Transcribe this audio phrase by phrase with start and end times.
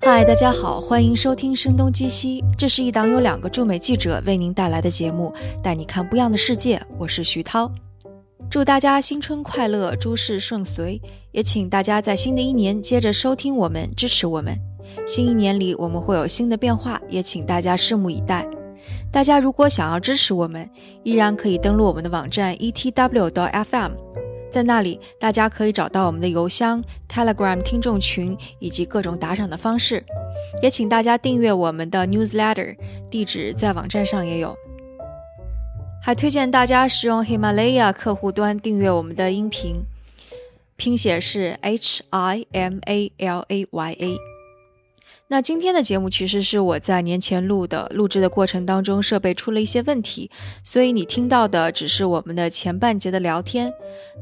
[0.00, 6.80] 嗨，大家好，欢迎收听《声东击西》，这是一档由两个驻美记者为您带来的节目，带你看不一样的世界。
[6.96, 7.68] 我是徐涛，
[8.48, 11.02] 祝大家新春快乐，诸事顺遂。
[11.32, 14.56] 也请大家在新的一年接着收听我们，支持我们。
[15.06, 18.46] 新一年里我们会有新的变化，也请大家拭目以待。
[19.12, 20.68] 大家如果想要支持我们，
[21.02, 23.90] 依然可以登录我们的网站 etw.fm，
[24.50, 30.04] 在那里大家可以找到我们的邮箱、Telegram 听众群以及各种打赏的方式。
[30.62, 32.76] 也请大家订阅我们的 newsletter，
[33.10, 34.56] 地址在网站上也有。
[36.02, 39.82] 还推荐大家使用 Himalaya 客户端订阅我们的音频，
[40.76, 44.29] 拼写是 H I M A L A Y A。
[45.32, 50.28] 那今天的节目其实是我在年前录的，录制的过程当中设备出了一些问题，
[50.64, 53.72] 所以你听到的只是我们的前半节的聊天，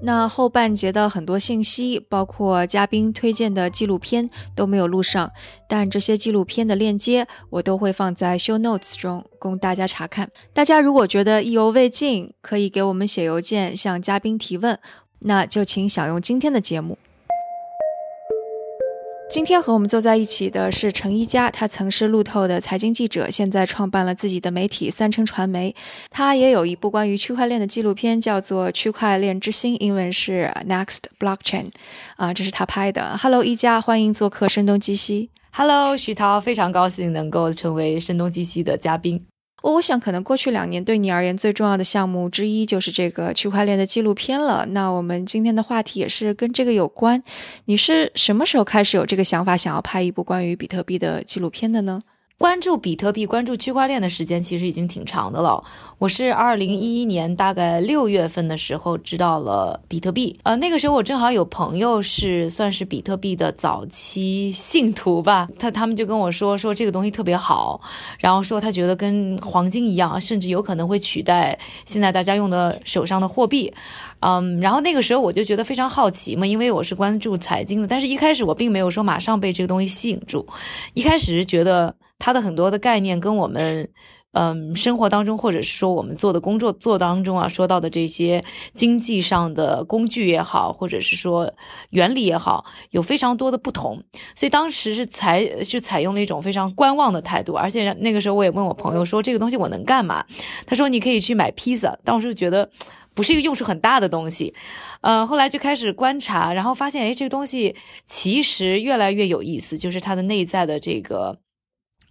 [0.03, 5.33] 那后半节的很多信息，包括嘉宾推荐的纪录片都没有录上，
[5.67, 10.31] 但这些纪录片的链接我都会放在 show notes 中供大家查看。
[10.53, 14.79] 大家如果觉得意犹未尽，可以给我们写邮件向嘉宾提问，
[15.21, 16.99] 那就请享用今天的节目。
[19.31, 25.75] 今天和我们坐在一起的是陈一佳，他曾是路透的财经记者，现在创办了自己的媒体三称传媒。
[26.11, 31.67] 他也有一部关于区块链的纪录片，叫做《区块链之星》，英文是 Next Blockchain，
[32.17, 33.19] 啊，这是他拍的。
[33.19, 35.29] Hello，一佳，欢迎做客声东击西。
[35.51, 39.28] Hello，徐涛，非常高兴能够成为声东击西的嘉宾。
[39.63, 44.65] 我我想，可能过去两年对你而言最重要的项目之一就是这个区块链的纪录片了。
[44.67, 47.23] 那我们今天的话题也是跟这个有关。
[47.65, 52.01] 你是什么时候开始有这个想法，想要拍一部关于比特币的纪录片的呢？
[52.39, 55.65] 关注比特币、关注区块链的时间其实已经挺长的了。
[55.99, 67.81] 我是二零一一年大概六月份的时候知道了比特币，呃，那个时候我正好有朋友是算是比特币的早期信徒吧，他他们就跟我说说这个东西特别好，
[68.21, 73.75] 然后说他觉得跟黄金一样，甚至有可能会取代现在大家用的手上的货币，
[74.21, 80.47] 嗯，然后那个时候我就觉得非常好奇嘛，因为我是关注财经的，但是一开始我并没有说马上被这个东西吸引住，
[80.95, 81.97] 一开始觉得。
[82.19, 83.89] 它的很多的概念跟我们，
[84.33, 91.53] 嗯，生活当中或者是说我们做的工作做当中啊，说到的这些经济上的工具也好，或者是说
[91.91, 94.03] 原理也好，有非常多的不同。
[94.37, 100.25] 所以当时是采是采用了一种非常观望的态度，而且那个时候我也问我朋友说这个东西我能干嘛？
[100.67, 101.97] 他说你可以去买披萨。
[102.05, 102.71] 当时觉得
[103.15, 104.55] 不是一个用处很大的东西，
[105.01, 107.75] 呃，后来就开始观察，然后发现哎，这个东西
[108.05, 111.39] 其实越来越有意思，就是它的内在的这个。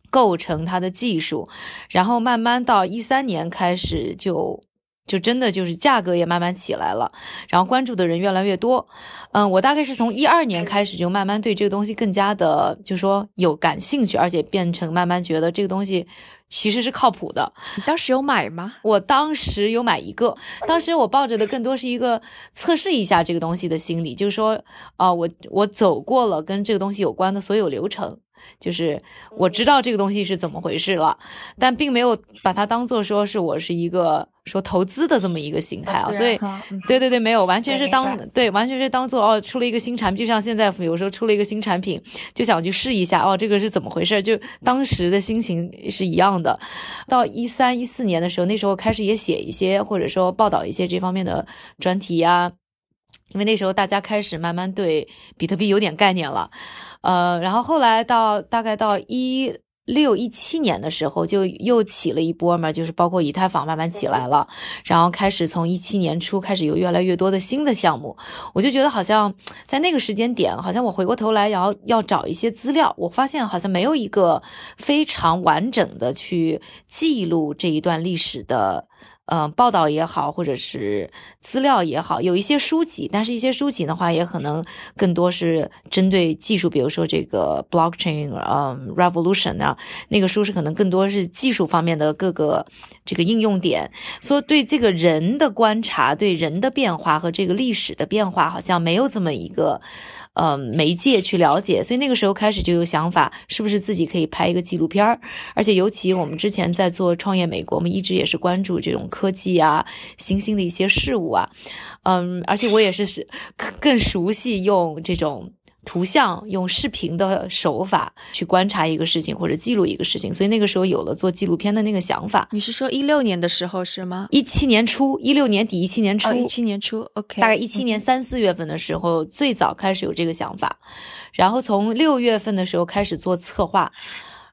[0.10, 1.48] 构成它的技术，
[1.90, 4.64] 然后慢慢到一三年开始就
[5.06, 7.12] 就真的就是价格也慢慢起来了，
[7.48, 8.88] 然后关注的人越来越多。
[9.32, 16.06] 嗯，我大概是从一二年开始就慢慢对这个东西更加的就说有感兴趣，而且变成慢慢觉得这个东西
[16.50, 17.54] 其实是靠谱的。
[17.78, 18.74] 你当时有买吗？
[18.82, 20.36] 我当时有买一个，
[20.68, 24.62] 当时我抱着的更多是一个测试一下这个东西的心理，就是说
[24.98, 28.20] 啊，我我走过了跟这个东西有关的所有流程。
[28.60, 29.02] 就是
[29.38, 31.18] 我知道这个东西是怎么回事了，
[31.60, 36.40] 但并没有把它当做说是我是一个说投资的这么一个形态啊，所以
[36.88, 42.02] 对对对，没有完全是当对完全是当做哦出了一个新产品，就像现在有时候出了一个新产品，
[42.34, 46.60] 就想去试一下哦这个是怎么回事，就当时的心情是一样的。
[47.08, 51.46] 到一三一四年的时候，那时候开始也写一些或者说报道一些这方面的
[51.80, 52.52] 专题呀。
[53.30, 55.06] 因为那时候大家开始慢慢对
[55.38, 56.50] 比特币有点概念了，
[57.02, 59.54] 呃，然后后来到大概到一
[59.86, 64.46] 六一七年的时候，就又起了一波嘛，就是包括以太坊慢慢起来了，
[64.84, 68.18] 然后开始从一七年初开始有越来越多的新的项目，
[68.54, 69.34] 我就觉得好像
[69.66, 74.44] 在那个时间点，好像我回过头来要要找一些资料，我发现好像没有一个
[74.76, 78.88] 非常完整的去记录这一段历史的。
[79.28, 81.12] 嗯，报道也好，或者是
[81.42, 84.64] 资料也好，有一些书籍，但是一些书籍的话，也可能
[84.96, 89.78] 更多是针对技术，比如说这个 blockchain，嗯，revolution 啊，
[90.10, 92.66] 那个书是可能更多是技术方面的各个
[93.06, 93.92] 这个应用点，
[94.22, 99.82] 说对这个人的观察，对人的变化和这个历史的变化，好像没有这么一个。
[100.38, 105.20] 呃，媒介去了解，所以那个时候开始就有想法，是不是自己可以拍一个纪录片儿？
[105.56, 109.84] 而且尤其我们之前在做创业美国，我们一直也是关注这种科技啊、
[110.18, 111.50] 新兴的一些事物啊，
[112.04, 113.28] 嗯，而且我也是是
[113.80, 115.52] 更熟悉用这种。
[115.88, 122.46] 图像、用视频的手法去观察一个事情或者记录一个事情，所以那个时候有了做纪录片的那个想法。
[122.52, 124.28] 你是说一六年的时候是吗？
[124.30, 130.78] 一七年初，一六年底，一七年初，一七年初，OK，大概一七年三四月份的时候，最早开始有这个想法，
[131.32, 133.90] 然后从六月份的时候开始做策划。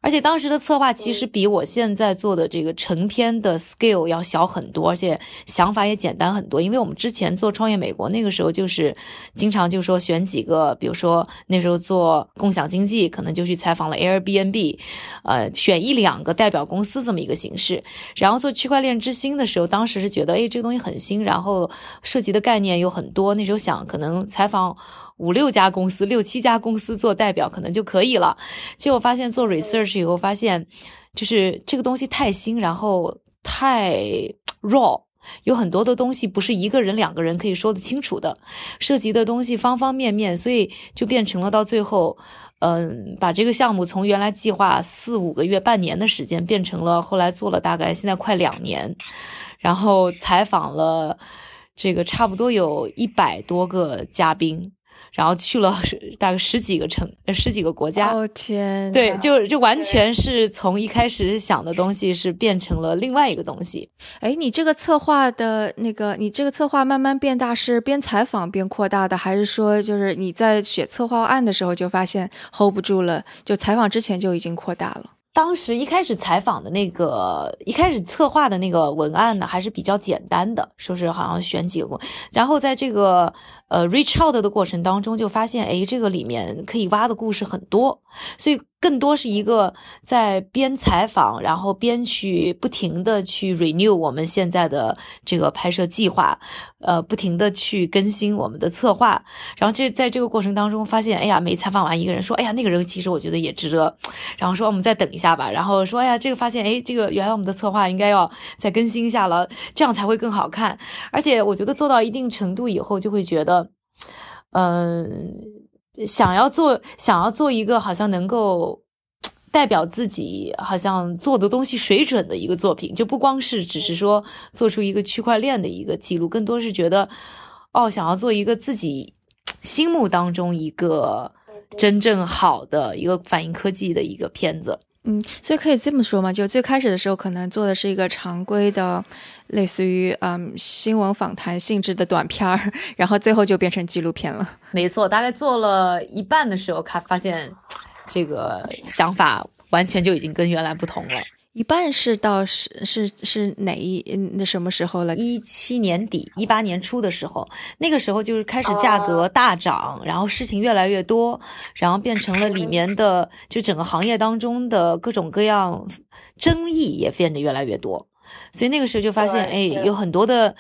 [0.05, 6.61] 而且当时的策划其实比我现在做的这个成片的 scale 要小很多，而且想法也简单很多。
[6.61, 8.95] 因为我们之前做创业美国那个时候，就是
[9.35, 14.79] 经常就说选几个，比如说那时候做共享经济，可能就去采访了 Airbnb，
[15.23, 17.83] 呃，选一两个代表公司这么一个形式。
[18.15, 21.71] 然后做区块链之星的时候，当时是觉得，哎，这个东西很新，然后
[22.03, 23.35] 涉及的概念有很多。
[23.35, 24.77] 那时候想可能采访。
[25.17, 28.37] 五六家公司、六七家公司做代表可能就可以了。
[28.77, 30.67] 结果发现做 research 以后，发现
[31.15, 33.95] 就是这个东西太新，然后太
[34.61, 35.01] raw，
[35.45, 38.37] 有很多的东西不是一个人、两个人可以说得清楚的，
[38.81, 42.19] 涉及的东西方方面面，所以就变成了到最后，
[42.59, 48.97] 嗯，把这个项目从原来计划四五个月、半年的时间，变成了后来做了大概现在快两年，
[49.59, 51.17] 然后采访了
[51.77, 54.73] 这个差不多有一百多个嘉宾。
[55.15, 55.81] 然后去了
[56.19, 58.11] 大概十几个城，十几个国家。
[58.11, 58.91] 哦天！
[58.91, 63.89] 对，就就完全是从一开始想的东西是变成了另外一个东西。
[64.21, 75.13] 哎，你这个策划的那个，你这个策划慢慢变大是边采访边扩大的，还是说就是你在写策划案的时候就发现 hold 不住了，就采访之前就已经扩大了？
[75.35, 82.01] 当时一开始采访的那个，一开始策划的那个文案呢，还是比较简单的，说是好像选几个，
[82.33, 83.35] 然后在这个
[83.69, 88.01] 呃 reach out 的过程当中，就发现，哎，这个里面可以挖的故事很多，
[88.39, 88.59] 所以。
[88.85, 89.73] 更多是一个
[90.03, 96.39] 在边采访，然后边去不停的去 renew 我们现在的这个拍摄计划，
[96.81, 99.25] 呃，不停的去更新我们的策划。
[99.57, 103.97] 然后这在这个过程当中发现，哎呀，每采访完一个人说，哎呀，那个人其实我觉得也值得。
[104.37, 105.51] 然后说我们再等一下吧。
[105.51, 110.79] 然后说，哎呀，这个发现，哎，这个原来我们的策划应该要再更新一下了，这样才会更好看。
[111.11, 113.71] 而且我觉得做到一定程度以后，就会觉得，
[114.53, 115.65] 嗯。
[116.07, 118.83] 想要做，想要做一个好像能够
[119.53, 127.09] 代表自己，好像做的东西水准的一个作品，就不光是只是说做出一个区块链的一个记录，更多是觉得，
[127.73, 129.15] 哦，想要做一个自己
[129.61, 131.31] 心目当中一个
[131.77, 134.81] 真正好的一个反映科技的一个片子。
[135.07, 139.05] 嗯，所以可以这么说嘛，就最开始的时候可能做的是一个常规的，
[139.49, 144.49] 类似于嗯新闻访谈性质的短片儿， 然后最后就变成纪录片了。
[144.73, 147.53] 没错，大概做了一半的时候，看发现
[148.07, 151.21] 这个想法完全就已经跟原来不同了。
[151.53, 154.03] 一半是到是是是哪一
[154.33, 155.15] 那什么时候了？
[155.15, 157.49] 一七年底，一八年初的时候，
[157.79, 161.41] 那个时候就是开始价格大涨，然后事情越来越多，
[161.77, 165.87] 然后变成了里面的就整个行业当中的各种各样
[166.37, 168.09] 争议也变得越来越多，
[168.53, 170.55] 所以那个时候就发现，哎，有很多的。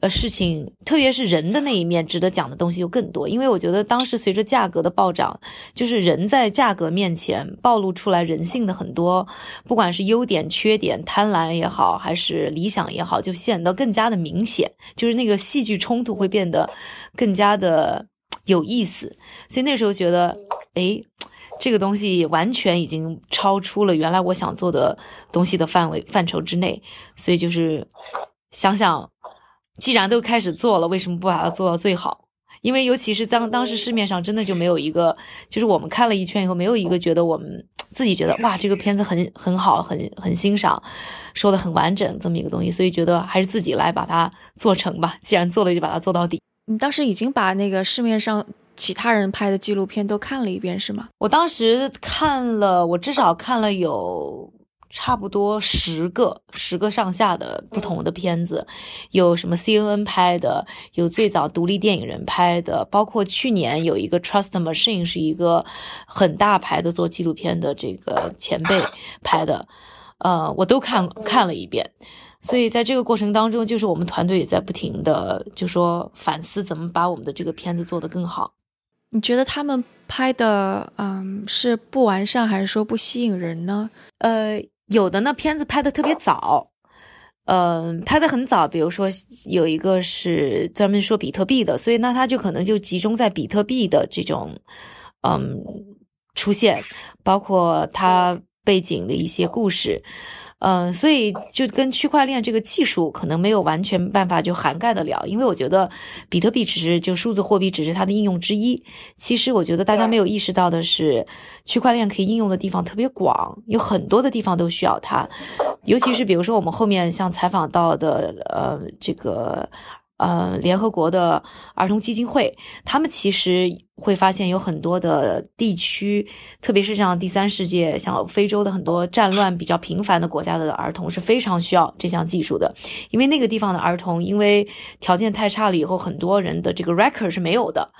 [0.00, 3.26] 呃，事情特别是人的那一面，值得讲的东西就更多。
[3.26, 5.40] 因为我觉得当时随着价格的暴涨，
[5.72, 9.26] 就是人在价格面前暴露出来人性的很多，
[9.64, 14.70] 不管是优点、缺点、贪婪也好，还是理想也好，就显得更加的明显。
[14.96, 16.68] 就是那个戏剧冲突会变得
[17.16, 18.04] 更加的
[18.44, 19.16] 有意思。
[19.48, 20.36] 所以那时候觉得，
[20.74, 21.00] 哎，
[21.58, 24.98] 这个东西完全已经超出了原来我想做的
[25.32, 26.82] 东西的范围范畴之内。
[27.16, 27.86] 所以就是
[28.50, 29.10] 想想。
[29.78, 32.24] 既然都开始做了，为什么不把它做到最好？
[32.62, 35.14] 因为尤其是当当时市面上真的就没有一个，
[35.50, 40.82] 就是我们看了一圈以后，没有一个觉得我们自己觉得哇，这个片子很很好，很很欣赏，
[41.34, 45.18] 说的很完整这么一个东西，所以觉得还是自己来把它做成吧。
[45.20, 46.40] 既然做了，就把它做到底。
[46.64, 48.42] 你当时已经把那个市面上
[48.76, 51.08] 其他人拍的纪录片都看了一遍是吗？
[51.18, 54.52] 我当时看了，我至少看了有。
[54.88, 58.64] 差不多十个、十个上下的不同的片子，
[59.10, 60.64] 有什么 CNN 拍的，
[60.94, 65.66] 有最早独立电影人拍的，包括去年有一个 Trust Machine 是一个
[66.06, 68.80] 很大牌的做纪录片的这个前辈
[69.22, 69.66] 拍的，
[70.18, 71.90] 呃，我都看看了一遍。
[72.40, 78.52] 所以在这个过程当中，就是我们团队也在不停的就说反思怎么把我们的这个片子做得更好。
[79.16, 83.90] 你觉得他们拍的，嗯，是不完善，还是说不吸引人呢？
[84.18, 84.62] 呃。
[84.90, 86.70] 有的呢，片子拍的特别早，
[87.46, 88.68] 嗯，拍的很早。
[88.68, 89.08] 比如说
[89.46, 94.56] 有一个是专门说比特币的，所以那他就可能就集中在比特币的这种，
[95.22, 95.60] 嗯，
[96.36, 96.80] 出现，
[97.24, 100.00] 包括他背景的一些故事，
[100.58, 105.90] 嗯，所以就跟区块链这个技术可能没有完全办法就涵盖得了，因为我觉得
[106.30, 108.82] 比特币只是就数字货币只是它的应用之一。
[109.16, 111.26] 其实我觉得大家没有意识到的是，
[111.66, 115.28] 区块链可以应用的地方特别广，有很多的地方都需要它。
[115.84, 119.68] 尤其是比如说我们后面像采访到的呃这个。
[120.18, 121.42] 呃，联合国的
[121.74, 126.26] 儿童基金会，他们其实会发现有很多的地区，
[126.60, 132.74] 特别是像第三世界、像非洲的很多战乱比较频繁的国家的儿童是非常需要这项技术的，
[133.10, 134.66] 因为那个地方的儿童因为
[135.00, 137.92] 条件太差了，以后很多人的这个 record 是没有的，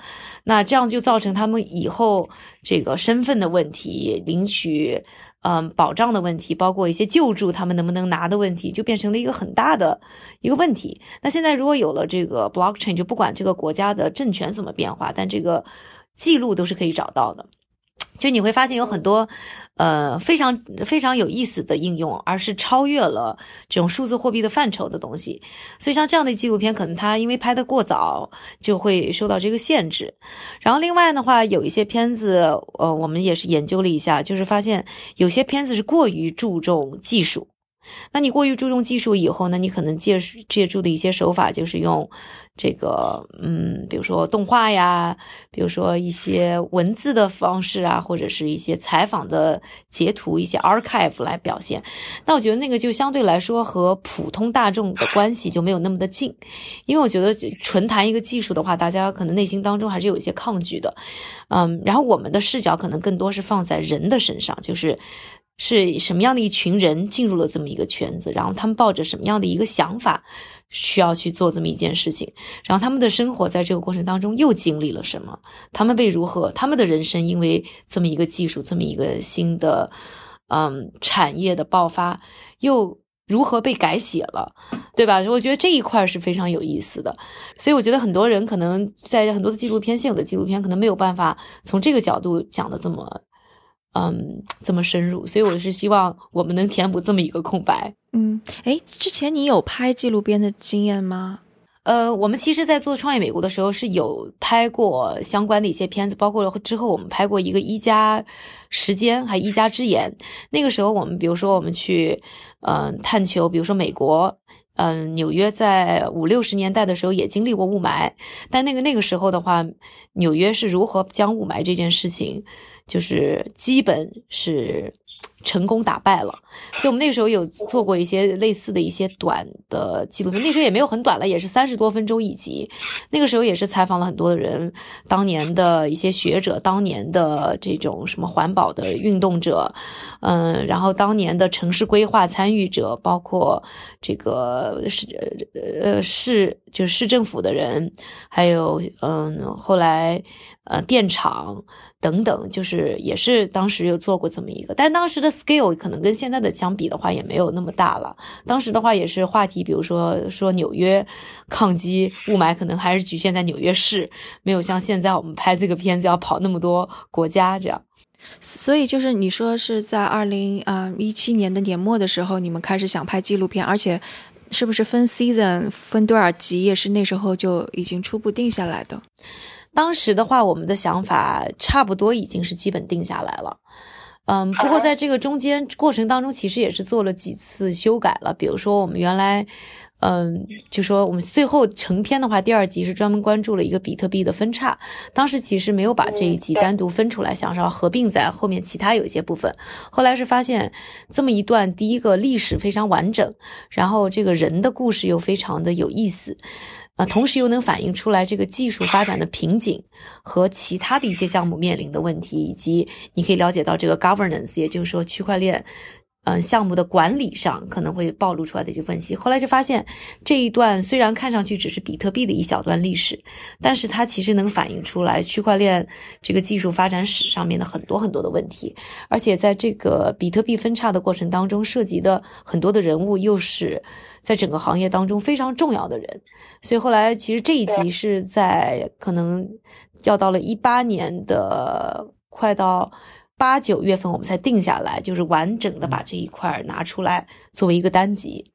[0.43, 2.29] 那这样就造成他们以后
[2.63, 5.03] 这个身份的问题，领取。
[5.41, 9.99] 嗯，保障的问题，包括一些救助，他们能不能拿的问题，就变成了一个很大的
[10.41, 10.99] 一个问题。
[11.21, 15.63] 那现在如果有了这个 blockchain，就不管这个国家的政权怎么变化，但这个
[16.15, 17.45] 记录都是可以找到的。
[18.17, 19.27] 就你会发现有很多，
[19.75, 23.37] 呃，非常非常有意思的应用，而是超越了
[23.69, 25.41] 这种数字货币的范畴的东西。
[25.79, 30.13] 所以像这样的纪录片，可能它因为拍的过早，就会受到这个限制。
[30.61, 32.39] 然后另外的话，有一些片子，
[32.79, 37.47] 呃，我们也是研究了一下，就是发现有些片子是过于注重技术。
[38.11, 39.57] 那你过于注重技术以后呢？
[39.57, 42.09] 你可能借借助的一些手法就是用
[42.55, 45.17] 这个，嗯，比如说动画呀，
[45.51, 51.81] 比如说一些文字的方式啊，或者是一些采访的截图、一些 archive 来表现。
[52.25, 56.35] 那我觉得那个就相对来说和普通大众的关系就没有那么的近，
[56.85, 60.95] 因为我觉得纯谈一个技术的话，大家可能内心当中还是有一些抗拒的，
[61.49, 64.97] 嗯，然后我们的视角可能更多是放在人的身上，就是。
[65.57, 70.23] 是什么样的一群人进入了这么一个圈子，然后他们抱着什么样的一个想法，
[70.69, 72.31] 需要去做这么一件事情，
[72.63, 75.39] 然后他们的生活在这个过程当中又经历了什么？
[75.73, 76.51] 他们被如何？
[76.51, 79.89] 他们的人生因为这么一个技术，这么一个新的，
[80.49, 82.21] 嗯，产业的爆发，
[82.59, 84.53] 又如何被改写了？
[84.95, 85.19] 对吧？
[85.27, 87.17] 我觉得这一块是非常有意思的，
[87.57, 93.23] 所以我觉得很多人可能在很多的纪录片，现有的纪录片可能没有办法从这个角度讲的这么。
[93.97, 97.95] 嗯，这么深入，所以我是希望我们能填补这么一个空白。
[98.13, 101.39] 嗯，哎，之前你有拍纪录片的经验吗？
[101.81, 108.23] 呃，我们其实，在做创业美国的时候，是有拍过相关的一些片子，包括之后我们拍过一个一家
[108.69, 110.13] 时间，还一家之言。
[110.51, 112.21] 那个时候，我们比如说我们去
[112.59, 114.37] 嗯探求，比如说美国，
[114.75, 118.11] 嗯纽约在五六十年代的时候也经历过雾霾，
[118.51, 119.65] 但那个那个时候的话，
[120.11, 122.43] 纽约是如何将雾霾这件事情。
[122.87, 124.91] 就是基本是
[125.43, 126.41] 成功打败了，
[126.77, 132.69] 所以我们那个时候有做过一些类似的一些短的纪录片，那时候也没有很短了，也是三十多分钟一集。
[133.09, 134.71] 那个时候也是采访了很多的人，
[135.07, 139.73] 当年的一些学者，当年的这种什么环保的运动者，
[140.21, 143.63] 嗯，然后当年的城市规划参与者，包括
[144.01, 145.07] 这个市
[145.81, 147.91] 呃市就是市政府的人，
[148.29, 150.21] 还有嗯后来
[150.65, 151.63] 呃电厂。
[151.99, 158.15] 等等，就是也是当时有做过这么一个，但当时的 scale 可能跟现在的相比的话也没有那么大了。
[158.45, 161.05] 当时的话也是话题，比如说说纽约
[161.49, 164.09] 抗击雾霾，可能还是局限在纽约市，
[164.43, 167.81] 没有像现在我们拍这个片子要跑那么多国家这样。
[168.39, 174.01] 所以就是你说是在二零啊一七年的年末的时候，你们开始想拍纪录片，而且
[174.49, 178.99] 是不是分 season 分多少集也是那时候就已经初步定下来的。
[179.73, 183.57] 当时的话，我们的想法差不多已经是基本定下来了，
[184.27, 188.33] 嗯，不过在这个中间过程当中，其实也是做了几次修改了。
[188.33, 189.45] 比如说，我们原来，
[190.01, 194.77] 嗯，就说我们最后成片的话，第二集是专门关注了一个比特币的分叉。
[195.13, 199.55] 当时其实没有把这一集单独分出来，想要合并在后面其他有一些部分。
[199.89, 200.73] 后来是发现
[201.09, 203.33] 这么一段，第一个历史非常完整，
[203.69, 206.37] 然后这个人的故事又非常的有意思。
[206.97, 209.81] 啊，同时又能反映出来这个技术发展的瓶颈
[210.23, 215.63] 和其他的一些项目面临的问题，以及你可以了解到这个 governance，也就是说区块链。
[216.27, 219.85] 嗯，项目的管理上可能会暴露出来的一些分析，后来就发现
[220.25, 223.17] 这一段虽然看上去只是比特币的一小段历史，
[223.61, 225.87] 但是它其实能反映出来区块链
[226.21, 228.75] 这个技术发展史上面的很多很多的问题，
[229.07, 233.81] 而且在这个比特币分叉的过程当中，涉及的很多的人物又是
[234.21, 236.21] 在整个行业当中非常重要的人，
[236.61, 239.47] 所以后来其实这一集是在可能
[240.03, 242.91] 要到了一八年的快到。
[243.37, 248.51] 八九月份我们才定下来，就是完整的把这一块拿出来作为一个单集。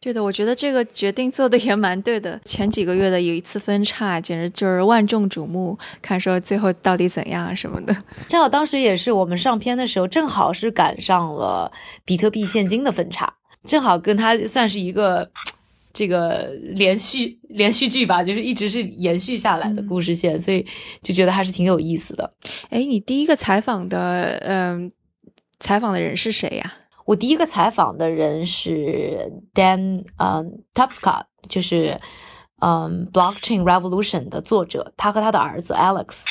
[0.00, 2.38] 对的，我觉得这个决定做的也蛮对的。
[2.44, 7.96] 前几个月的有一次分叉，简直就是万众瞩目，看说最后到底怎样什么的。
[8.28, 11.72] 正好当时也是我们上片的时候，正好是赶上了
[12.04, 13.32] 比特币现金的分叉，
[13.64, 15.30] 正好跟它算是一个
[15.94, 20.66] 这个连续连续剧吧，就是一直是延续下来的故事线，所以
[21.02, 22.34] 就觉得还是挺有意思的。
[22.68, 24.92] 哎，你第一个采访的，嗯，
[25.60, 26.72] 采访的人是谁呀？
[27.06, 32.00] 我第一个采访的人是 Dan，嗯，Topscott，就是
[32.60, 36.24] 嗯，Blockchain Revolution 的作者，他和他的儿子 Alex。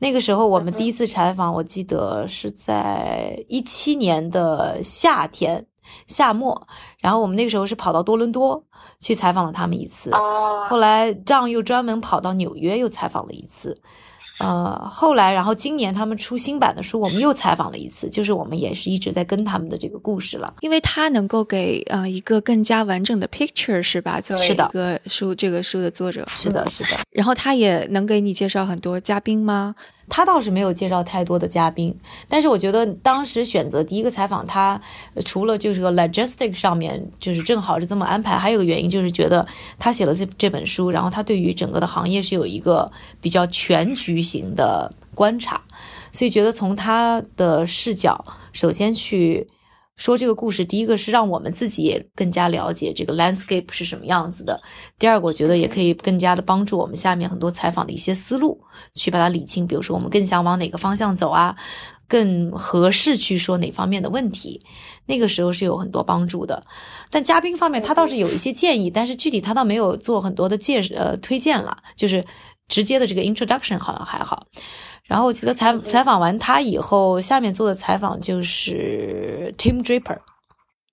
[0.00, 5.64] 那个时候我们第一次采访，我记得是在一七年的夏天
[6.06, 6.66] 夏末，
[7.00, 8.64] 然后我们那个时候是跑到多伦多
[9.00, 10.10] 去采访了他们一次，
[10.68, 13.80] 后来这样又专门跑到纽约又采访了一次。
[14.40, 24.20] 呃，后来，然后今年他们出新版的书，我们又采访了一次，就是我们也是一直在跟他们的这个故事了，因为他能够给呃一个更加完整的 picture，是吧？
[24.20, 26.90] 作为一个书这个书的作者，是的，是的。
[27.10, 29.74] 然后他也能给你介绍很多嘉宾吗？
[30.08, 31.94] 他倒是没有介绍太多的嘉宾，
[32.28, 34.80] 但是我觉得当时选择第一个采访他，
[35.24, 39.46] 除了就是个 logistic 上面就是正好是这么安排，还有个原因就是觉得
[39.78, 45.60] 他写了这这本书，然后他对于整个的行业是有一个比较全局型的观察，
[46.12, 49.46] 所以觉得从他的视角，首先去。
[49.98, 54.58] 说这个故事，第一个是让我们自己也更加了解这个 landscape 是什么样子的。
[54.98, 58.58] 第二个，我觉得也可以更加的帮助我们下面很多采访的一些思路，
[58.94, 59.66] 去把它理清。
[59.66, 61.56] 比如说，我们更想往哪个方向走啊，
[62.06, 64.62] 更合适去说哪方面的问题，
[65.06, 66.64] 那个时候是有很多帮助的。
[67.10, 72.24] 但嘉宾方面，他倒是有一些建议，但是具体他倒没有做很多的介呃推荐了，就是
[72.68, 74.46] 直接的这个 introduction 好像还好。
[75.08, 80.18] 然后我记得采采访完他以后，下面做的采访就是 Tim Draper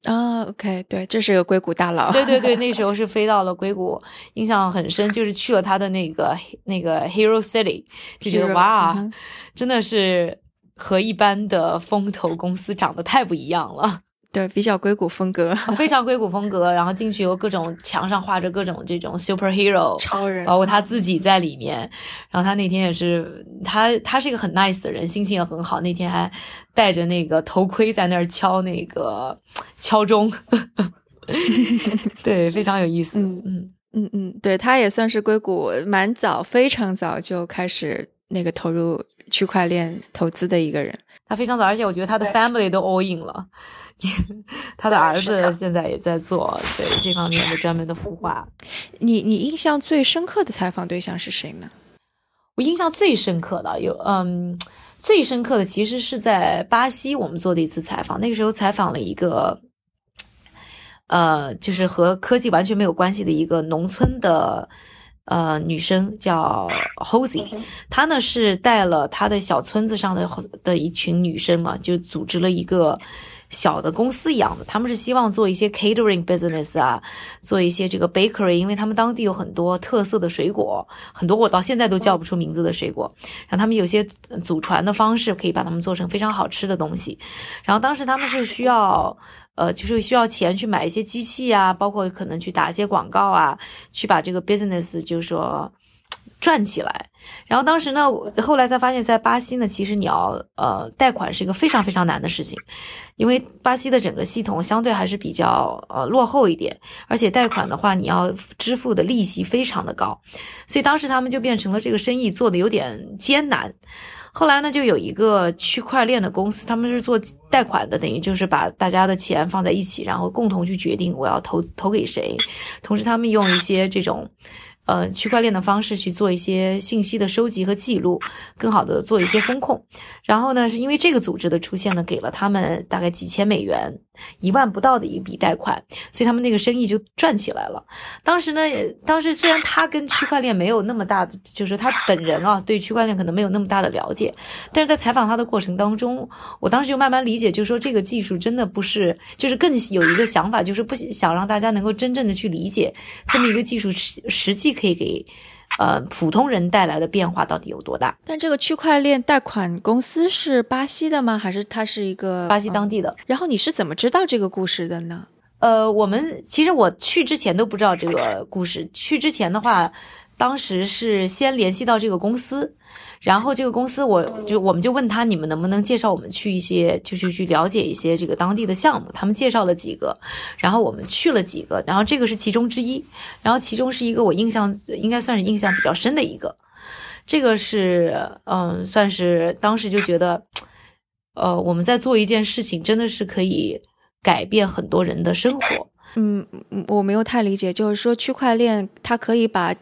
[0.05, 4.01] 啊，OK，对，这是个硅谷大佬，对对对， 那时候是飞到了硅谷，
[4.35, 7.83] 印象很深， 就是去了他的那个那个 Hero City，
[8.19, 8.95] 就觉得哇，
[9.53, 10.39] 真的是
[10.75, 13.99] 和一般的风投公司长得太不一样了。
[14.35, 16.69] 对，比较硅谷风格，非常硅谷风格。
[16.73, 21.89] 然后进去有各种墙上画着各种这种 superhero 超人，包括他自己在里面。
[22.29, 25.79] 然后他那天也是，他他是一个很 nice 的人，心情也很好。
[25.79, 26.29] 那天还
[26.73, 29.39] 戴着那个头盔在那儿敲那个
[29.79, 30.29] 敲钟，
[32.21, 33.17] 对，非常有意思。
[33.17, 39.01] 嗯嗯嗯嗯，对他也算是硅谷蛮早，非常早就开始那个投入
[39.31, 40.93] 区块链投资的一个人。
[41.25, 43.45] 他非常早，而且我觉得他的 family 都 all in 了。
[44.77, 48.47] 他的儿子 现在也在做对这方面的专门的孵化。
[48.99, 51.69] 你你印象最深刻的采访对象是谁呢？
[52.55, 54.57] 我印象最深刻的有，嗯，
[54.99, 58.19] 最深刻的其实是在巴西我们做的一次采访。
[58.19, 59.61] 那个时候采访了一个，
[61.07, 64.69] 呃，就是和科技完全没有关系的一个农村的
[65.25, 67.45] 呃女生，叫 Hosey。
[67.89, 70.29] 她呢是带了她的小村子上的
[70.63, 72.99] 的一群女生嘛，就组织了一个。
[73.55, 77.01] 小的公司一样的，他们是希望做一些 catering business 啊，
[77.41, 83.09] 做一些这个 bakery，因为他们当地有很多特色的水果，很多我到现在都叫不出名字的水果，
[83.47, 84.03] 然后他们有些
[84.43, 87.17] 祖传的方式可以把它们做成非常好吃的东西。
[87.63, 89.17] 然后当时他们是需要，
[89.55, 93.57] 呃，就是需要钱去买一些机器啊，包括可能去打一些广告啊，
[93.93, 95.71] 去把这个 business 就是说。
[96.45, 97.09] 赚起来，
[97.47, 102.55] 然后当时呢，我后来才发现，在巴西呢，其实你要呃贷款是一个非常非常难的事情，
[103.15, 110.21] 因为巴西的整个系统相对还是比较呃落后一点，而且贷款的话，你要支付的利息非常的高，
[110.67, 113.73] 所以当时他们就变成了这个生意做的有点艰难。
[114.31, 122.37] 后来呢，就有一个区块链的公司，他们是做贷款的，等于就是把大家的钱放在一起，然后共同去决定我要投投给谁，
[122.83, 124.29] 同时他们用一些这种。
[124.85, 128.19] 呃，区块链的方式去做一些信息的收集和记录，
[128.57, 129.83] 更好的做一些风控。
[130.23, 133.91] 然后呢，是因为这个组织的出现呢，给了他们大概几千美元，
[134.39, 137.83] 一万不到的一笔贷款，所以他们那个生意就赚起来了。
[138.23, 138.61] 当时呢，
[139.05, 144.31] 当时虽然他跟区块链没有那么大的，就是他本人啊，对区块链可能没有那么大的了解，
[144.71, 152.93] 但是在采访他的过程当中，我当时就慢慢理解，就是说这个技术真的不是，就是更有一个想法，就是不想让大家能够真正的去理解
[153.25, 154.74] 这么一个技术实实际。
[154.75, 155.25] 可以给，
[155.79, 158.15] 呃，普通人带来的变化到底有多大？
[158.25, 161.37] 但这个区块链贷款公司是巴西的吗？
[161.37, 163.15] 还是它是一个巴西当地的？
[163.25, 165.25] 然后你是怎么知道这个故事的呢？
[165.59, 168.87] 呃，我们其实我去之前都不知道这个故事。
[168.93, 169.91] 去之前的话，
[170.37, 172.75] 当时是先联系到这个公司，
[173.21, 179.09] 然后这个公司我就我们就问他，你们能不能介绍我们去一些，就是去了解一些这个当地的项目。
[179.13, 180.19] 他们介绍了几个，
[180.57, 183.03] 然后我们去了几个，然后这个是其中之一，
[183.41, 186.57] 然后其中是一个我印象应该算是印象比较深的一个，
[187.25, 190.43] 这个是嗯，算是当时就觉得，
[191.35, 193.81] 呃，我们在做一件事情，真的是可以
[194.21, 195.61] 改变很多人的生活。
[196.17, 196.45] 嗯，
[196.89, 199.73] 我没有太理解，就是说区块链它可以把。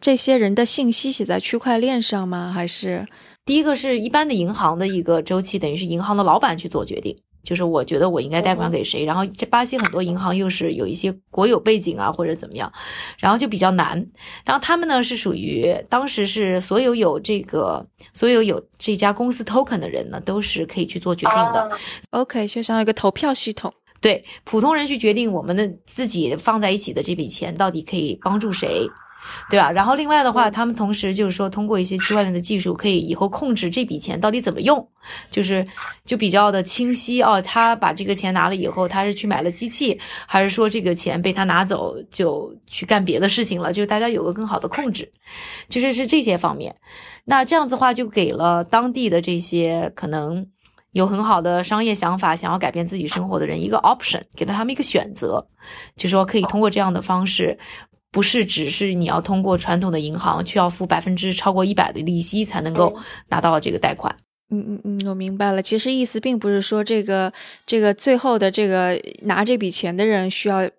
[0.00, 2.52] 这些人的信息写在区块链上吗？
[2.54, 3.06] 还是
[3.44, 9.04] 第一个是一般的银行的一个周期，等于是银行的老板去做决定，就是我觉得我应该贷款给谁。
[9.04, 12.72] 然后这巴西很多银行又是有一些国有背景啊，或者怎么样，
[13.18, 14.04] 然后就比较难。
[14.44, 21.70] 然后他们呢是属于当时是所有有这个所有有这家公司 token 的人呢，都是可以去做决定的。
[22.10, 28.88] OK，就像一个投票系统，对普通人去决定我们的自己放在一起的这笔钱到底可以帮助谁。
[29.50, 29.70] 对吧？
[29.70, 34.88] 然后另外的话，他们同时就是说，通过一些区块链的技术，可以以后控制这笔钱到底怎么用，
[35.30, 35.66] 就是
[36.04, 37.40] 就比较的清晰哦。
[37.42, 43.72] 他把这个钱拿了以后，他是去买了机器，还是说这个钱被他拿走就去干别的事情了？
[43.72, 45.10] 就是大家有个更好的控制，
[45.68, 46.74] 就是是这些方面。
[47.24, 50.46] 那这样子的话，就给了当地的这些可能
[50.92, 55.46] 有很好的商业想法、想要改变自己生活的人一个 option，给了他们一个选择，
[55.96, 57.58] 就说可以通过这样的方式。
[58.12, 62.96] 不是只是你要通过传统的银行，需要付百分之超过一百的利息才能够
[63.28, 64.14] 拿到这个贷款。
[64.48, 65.60] 嗯嗯嗯，我明白了。
[65.60, 67.32] 其实意思并不是说这个
[67.66, 70.70] 这个最后的这个拿这笔钱的人需要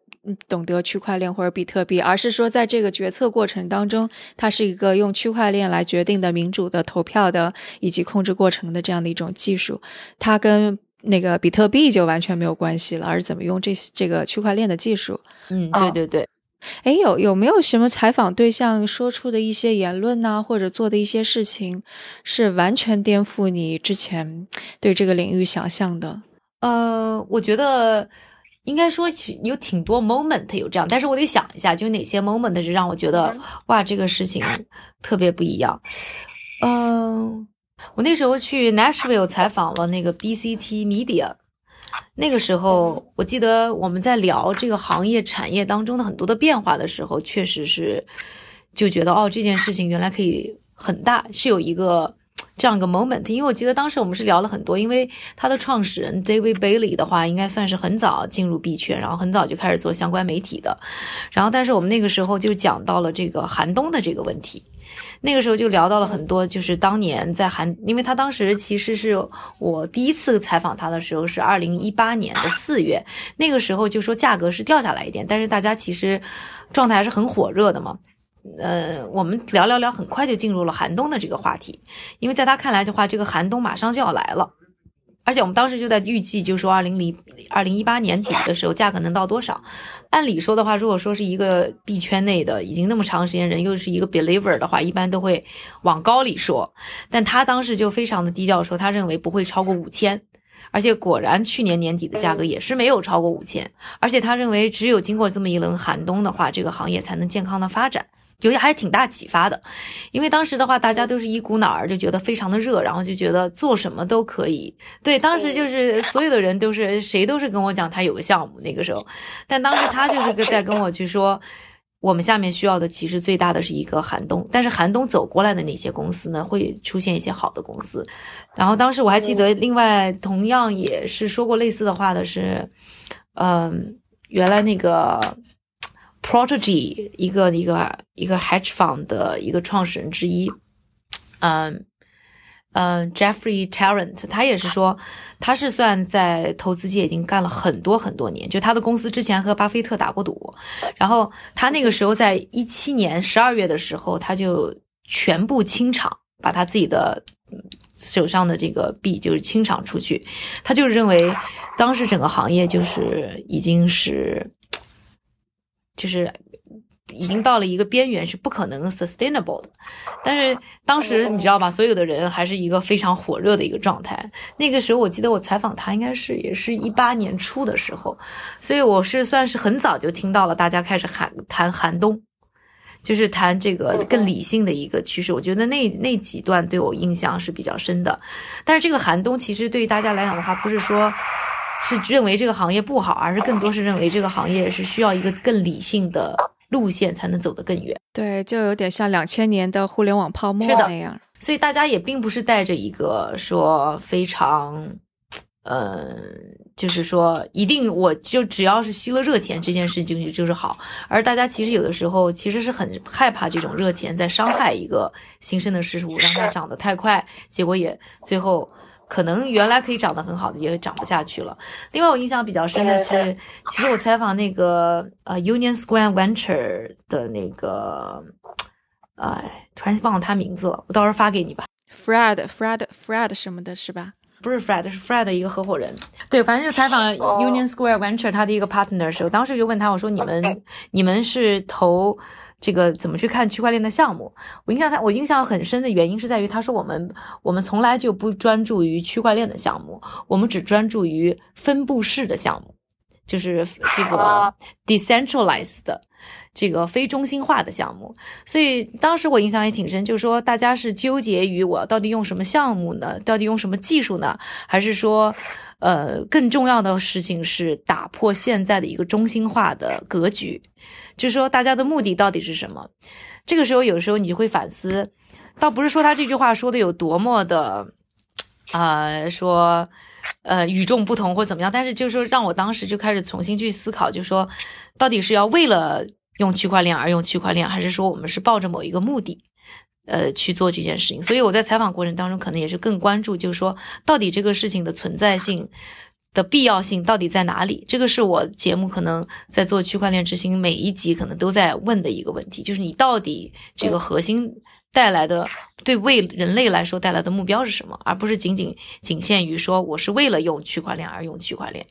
[0.48, 9.82] 懂得区块链或者比特币，而是说在这个决策过程当中，它是一个用区块链来决定的民主的投票的以及控制过程的这样的一种技术。
[10.18, 15.20] 它跟那个比特币就完全没有关系了，而是怎么用这这个区块链的技术。
[15.50, 16.26] 嗯，对对对。
[16.84, 21.84] 哎，有有没有什么采访对象说出的一些言论呢，或者做的一些事情，
[22.24, 24.48] 是完全颠覆你之前
[24.80, 26.22] 对这个领域想象的？
[26.62, 28.10] 呃，我觉得
[28.64, 29.08] 应该说
[29.44, 34.44] 有挺多 moment 有这样，但是我得想一下，就哪些 moment 是让我觉得哇，这个事情
[35.02, 35.80] 特别不一样。
[36.66, 37.48] 嗯，
[37.94, 41.36] 我那时候去 Nashville 采访了那个 BCT Media。
[42.16, 48.06] 那个时候，我记得我们在聊这个行业产业当中的很多的变化的时候，确实是
[48.74, 52.16] 就觉得哦，这件事情原来可以很大，是有一个
[52.58, 53.28] 这样一个 moment。
[53.30, 60.78] 因为我记得当时我们是聊了很多，因为他的创始人 David Bailey 的话，应该算是很早进入币圈，然后很早就开始做相关媒体的。
[61.32, 64.64] 然后，但是我们那个时候就讲到了这个寒冬的这个问题。
[65.22, 69.18] 那个时候就聊到了很多，就是当年在韩，因为他当时其实是
[69.60, 73.04] 我第一次采访他的时候是二零一八年的四月，
[73.38, 76.22] 那个时候就说价格是掉下来一点，但是大家其实
[76.72, 77.98] 状态还是很火热的嘛。
[78.60, 81.82] 呃，我们聊聊聊，很快就进入了寒冬的这个话题，
[82.20, 84.54] 因为在他看来的话，这个寒冬马上就要来了。
[85.28, 87.14] 而且我们当时就在预计，就是说二零零
[87.50, 89.62] 二零一八年底的时候，价格能到多少？
[90.10, 95.44] 按理说的话，如果说是一个币圈内的已经那么长时间人，又是一个 believer 的话，一般都会
[95.82, 96.74] 往高里说。
[97.12, 100.22] 但他当时就非常的低调，说他认为不会超过五千。
[100.72, 103.70] 而且果然去年年底的价格也是没有超过五千。
[104.00, 108.06] 而且他认为，只有经过这么一轮寒冬的话，这个行业才能健康的发展。
[108.42, 109.60] 有些还挺大启发的，
[110.12, 114.72] 因为当时的话，大家都是一股脑儿就觉得非常的热，然后就觉得做什么都可以。
[115.02, 119.04] 对，当时就是所有的人都是谁都是跟我讲他有个项目那个时候，
[119.48, 121.42] 但当时他就是在跟我去说，
[122.00, 128.06] 我们下面需要的其实最大的是一个寒冬，但是寒冬走过来的那些公司呢，会出现一些好的公司。
[128.56, 132.70] 然后当时我还记得，另外同样也是说过类似的话的是，
[133.34, 133.98] 嗯，
[134.30, 135.20] 原来那个。
[136.22, 140.52] Prodigy 一个一个一个 hedge fund 的一个创始人之一，
[141.40, 141.86] 嗯
[142.74, 144.98] 嗯，Jeffrey Tarrant，他也是说，
[145.40, 150.54] 他是算在投资界已经干了很多很多年，就他的公司之前和巴菲特打过赌，
[150.98, 154.76] 然后他那个时候在一七年十二月的时候，他就
[155.06, 156.12] 全部清场，
[156.44, 157.24] 把他自己的
[157.96, 160.28] 手上的这个币就是清场出去，
[160.64, 161.34] 他就认为
[161.78, 164.52] 当时整个行业就是已经是。
[165.98, 166.32] 就是
[167.12, 169.70] 已经到了一个边缘，是不可能 sustainable 的。
[170.24, 174.30] 但是当时你知道吧，所有的人还是一个非常火热的一个状态。
[174.58, 178.18] 那个时候我记得我采访他，应该是也是一八年初的时候，
[178.62, 182.22] 所以我是算是很早就听到了大家开始喊谈寒冬，
[183.02, 185.34] 就是谈这个更理性的一个趋势。
[185.34, 188.20] 我觉得那那几段对我印象是比较深的。
[188.66, 191.12] 但是这个寒冬其实对于大家来讲的话，不是说。
[191.82, 196.36] 是认为这个行业不好，而是更多是认为这个行业是需要一个更理性的
[196.70, 197.96] 路线才能走得更远。
[198.14, 201.20] 对，就有点像两千年的互联网泡沫那样。
[201.40, 204.90] 所以大家也并不是带着一个说非常。
[205.70, 206.16] 呃，
[206.78, 210.78] 就是说，一定我就只要是吸了热钱，这件事情就是好。
[211.10, 215.12] 而大家其实有的时候其实是很害怕这种热钱在伤害一个
[215.42, 218.66] 新生的事物，让它长得太快，结果也最后
[219.08, 221.58] 可能原来可以长得很好的也长不下去了。
[221.92, 223.36] 另外，我印象比较深的是，
[223.72, 228.24] 其实我采访那个呃 Union Square Venture 的那个，
[229.16, 231.66] 哎，突然忘了他名字了，我到时候发给你吧。
[231.90, 234.14] Fred，Fred，Fred 什么的是吧？
[234.48, 235.94] 不是 Fred，是 Fred 的一个合伙人。
[236.30, 242.18] 对，反正就采访 Union Square Venture 他的一个 partner 的时候，当时就问他，我说你们你们是投
[242.62, 244.34] 这个怎么去看区块链的项目？
[244.66, 252.74] 我印象他我印象很深的原因是在于他说我们我们从来就不专注于区块链的项目，我们只专注于分布式的项目，
[253.26, 254.54] 就是这个
[254.86, 256.00] decentralized 的。
[256.58, 263.20] 这个非中心化的项目，所以当时我印象也挺深，就是说大家是纠结于我到底用什么项目呢？
[263.20, 264.36] 到底用什么技术呢？
[264.68, 265.36] 还是说，
[265.78, 270.60] 呃，更重要的事情是打破现在的一个中心化的格局，
[271.16, 272.90] 就是说大家的目的到底是什么？
[273.46, 275.12] 这个时候有时候你就会反思，
[275.60, 277.88] 倒不是说他这句话说的有多么的，
[278.72, 279.88] 啊，说，
[280.42, 284.50] 呃，与众不同或怎么样，但是就是说让我当时就开始重新去思考，就是说
[284.98, 286.04] 到底是要为了。
[286.38, 289.40] 用区块链而用区块链，还是说我们是抱着某一个目的，
[290.06, 291.24] 呃去做这件事情？
[291.24, 295.70] 所以我在采访过程当中，可能也是更关注，就是说到底这个事情的存在性
[296.34, 297.84] 的必要性到底在哪里？
[297.88, 304.62] 这个是我节目可能在做区块链执行每一集可能都在问的一个问题，就是你到底这个核心
[304.94, 305.48] 带来的
[305.84, 311.88] 对为人类来说带来的目标是什么，而不是仅仅仅限于说我是为了用区块链而用区块链。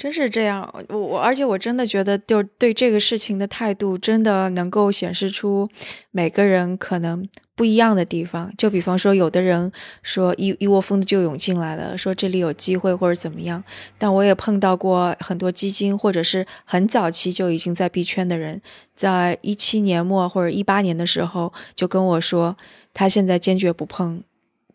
[0.00, 5.68] 真是这样，我我而且我真的觉得，就对这个事情的态度，真的能够显示出
[6.10, 8.50] 每个人可能不一样的地方。
[8.56, 9.70] 就比方说，有的人
[10.02, 13.62] 说一一窝蜂的就涌进来了，说这里有机会或者怎么样。
[13.98, 18.62] 但我也碰到过很多基金，或者是很早期就已经在币圈的人，
[18.94, 22.56] 在一七年末或者一八年的时候就跟我说，
[22.94, 24.22] 他现在坚决不碰。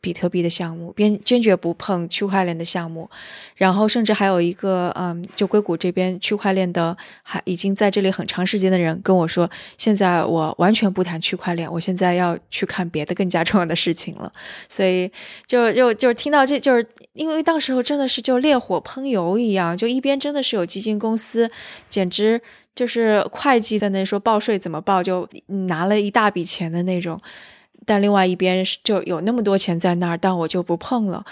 [0.06, 3.10] 比特币的项目，坚坚决不碰区块链的项目，
[3.56, 14.32] 然后甚至还有一个，嗯，就硅谷这边区块链的，还已经在这里很长时间的人跟我说，现在我完全不谈区块链，我现在要去看别的更加重要的事情了。
[14.70, 15.12] 所以
[15.48, 21.50] 就就就听到这就是因为当时候真的是就烈火烹油一样，就一边真的是有基金公司，
[21.90, 22.40] 简直
[22.76, 27.20] 就是会计在那说报税怎么报，就拿了一大笔钱的那种。
[27.86, 31.24] 但另外一边就有那么多钱在那儿，但我就不碰了。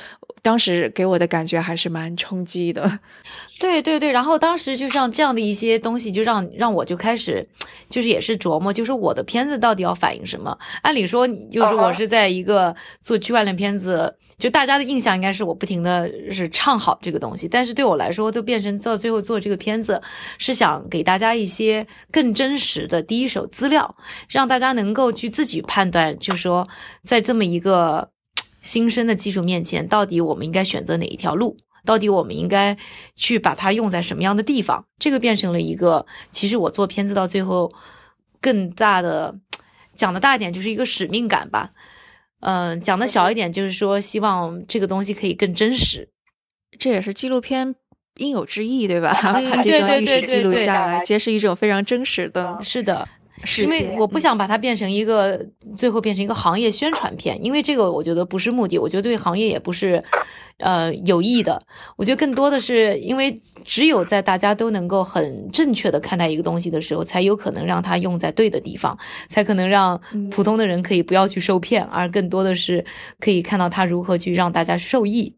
[0.44, 3.00] 当时给我的感觉还是蛮冲击的。
[3.60, 7.48] 对对对，然后当时就像这样的一些东西，就让让我就开始，
[7.90, 10.56] 就是也是琢磨，就是我的片子到底要反映什么？
[10.84, 14.16] 按理说，就是我是在一个做区块链片子。
[14.40, 20.02] 就大家的印象应该是我不停的是唱好这个东西，但是对我来说，都变成到最后做这个片子，
[20.38, 23.96] 是想给大家一些更真实的第一手资料，
[24.28, 26.68] 让大家能够去自己判断，就说
[27.04, 28.10] 在这么一个
[28.64, 32.76] 新生的技术面前，到底我们应该选择哪一条路，到底我们应该
[33.14, 37.72] 去把它用在什么样的地方，这个变成了一个，其实我做片子到最后
[38.42, 39.36] 更大的
[39.96, 41.72] 讲的大一点，就是一个使命感吧。
[42.40, 46.10] 嗯，讲的小一点，就是说希望这个东西可以更真实，
[46.80, 47.76] 这也是纪录片
[48.18, 49.14] 应有之意，对吧？
[49.22, 52.60] 把这段历史记录下来，揭示一种非常真实的。
[52.64, 53.08] 是的。
[53.60, 55.40] 因为我不想把它变成一个
[55.76, 60.04] 最后变成一个行业宣传片，因为这个我觉得不是目的，我觉得对行业也不是，
[60.60, 61.62] 呃有益的。
[61.98, 70.00] 我觉得更多的是因为只有在大家都能够很正确的看待一个东西的时候，才有可能让它用在对的地方，才可能让
[70.32, 72.86] 普通的人可以不要去受骗，而更多的是
[73.20, 75.36] 可以看到它如何去让大家受益。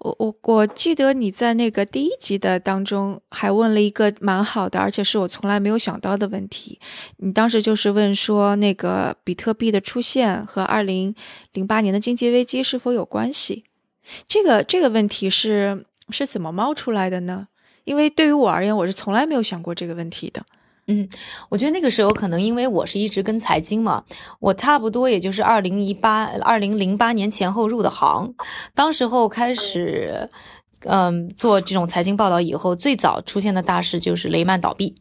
[0.00, 6.78] 我我我记得你在那个第一集的当中还问了一个蛮好的，而且是我从来没有想到的问题。
[7.18, 11.14] 你当时就是问说，那个比特币的出现和二零
[11.52, 13.64] 零八年的经济危机是否有关系？
[14.26, 17.48] 这个这个问题是是怎么冒出来的呢？
[17.84, 20.44] 因为对于我而言，我是从来没有想过这个问题的。
[20.88, 21.08] 嗯，
[21.48, 24.02] 我觉得那个时候可能因为我是一直跟财经嘛，
[24.40, 28.34] 我差不多也就是二零一八、二零零八年前后入的行，
[28.74, 30.28] 当时候开始，
[30.84, 34.96] 嗯，做这种财经报道以后，最早出现的大事就是雷曼倒闭，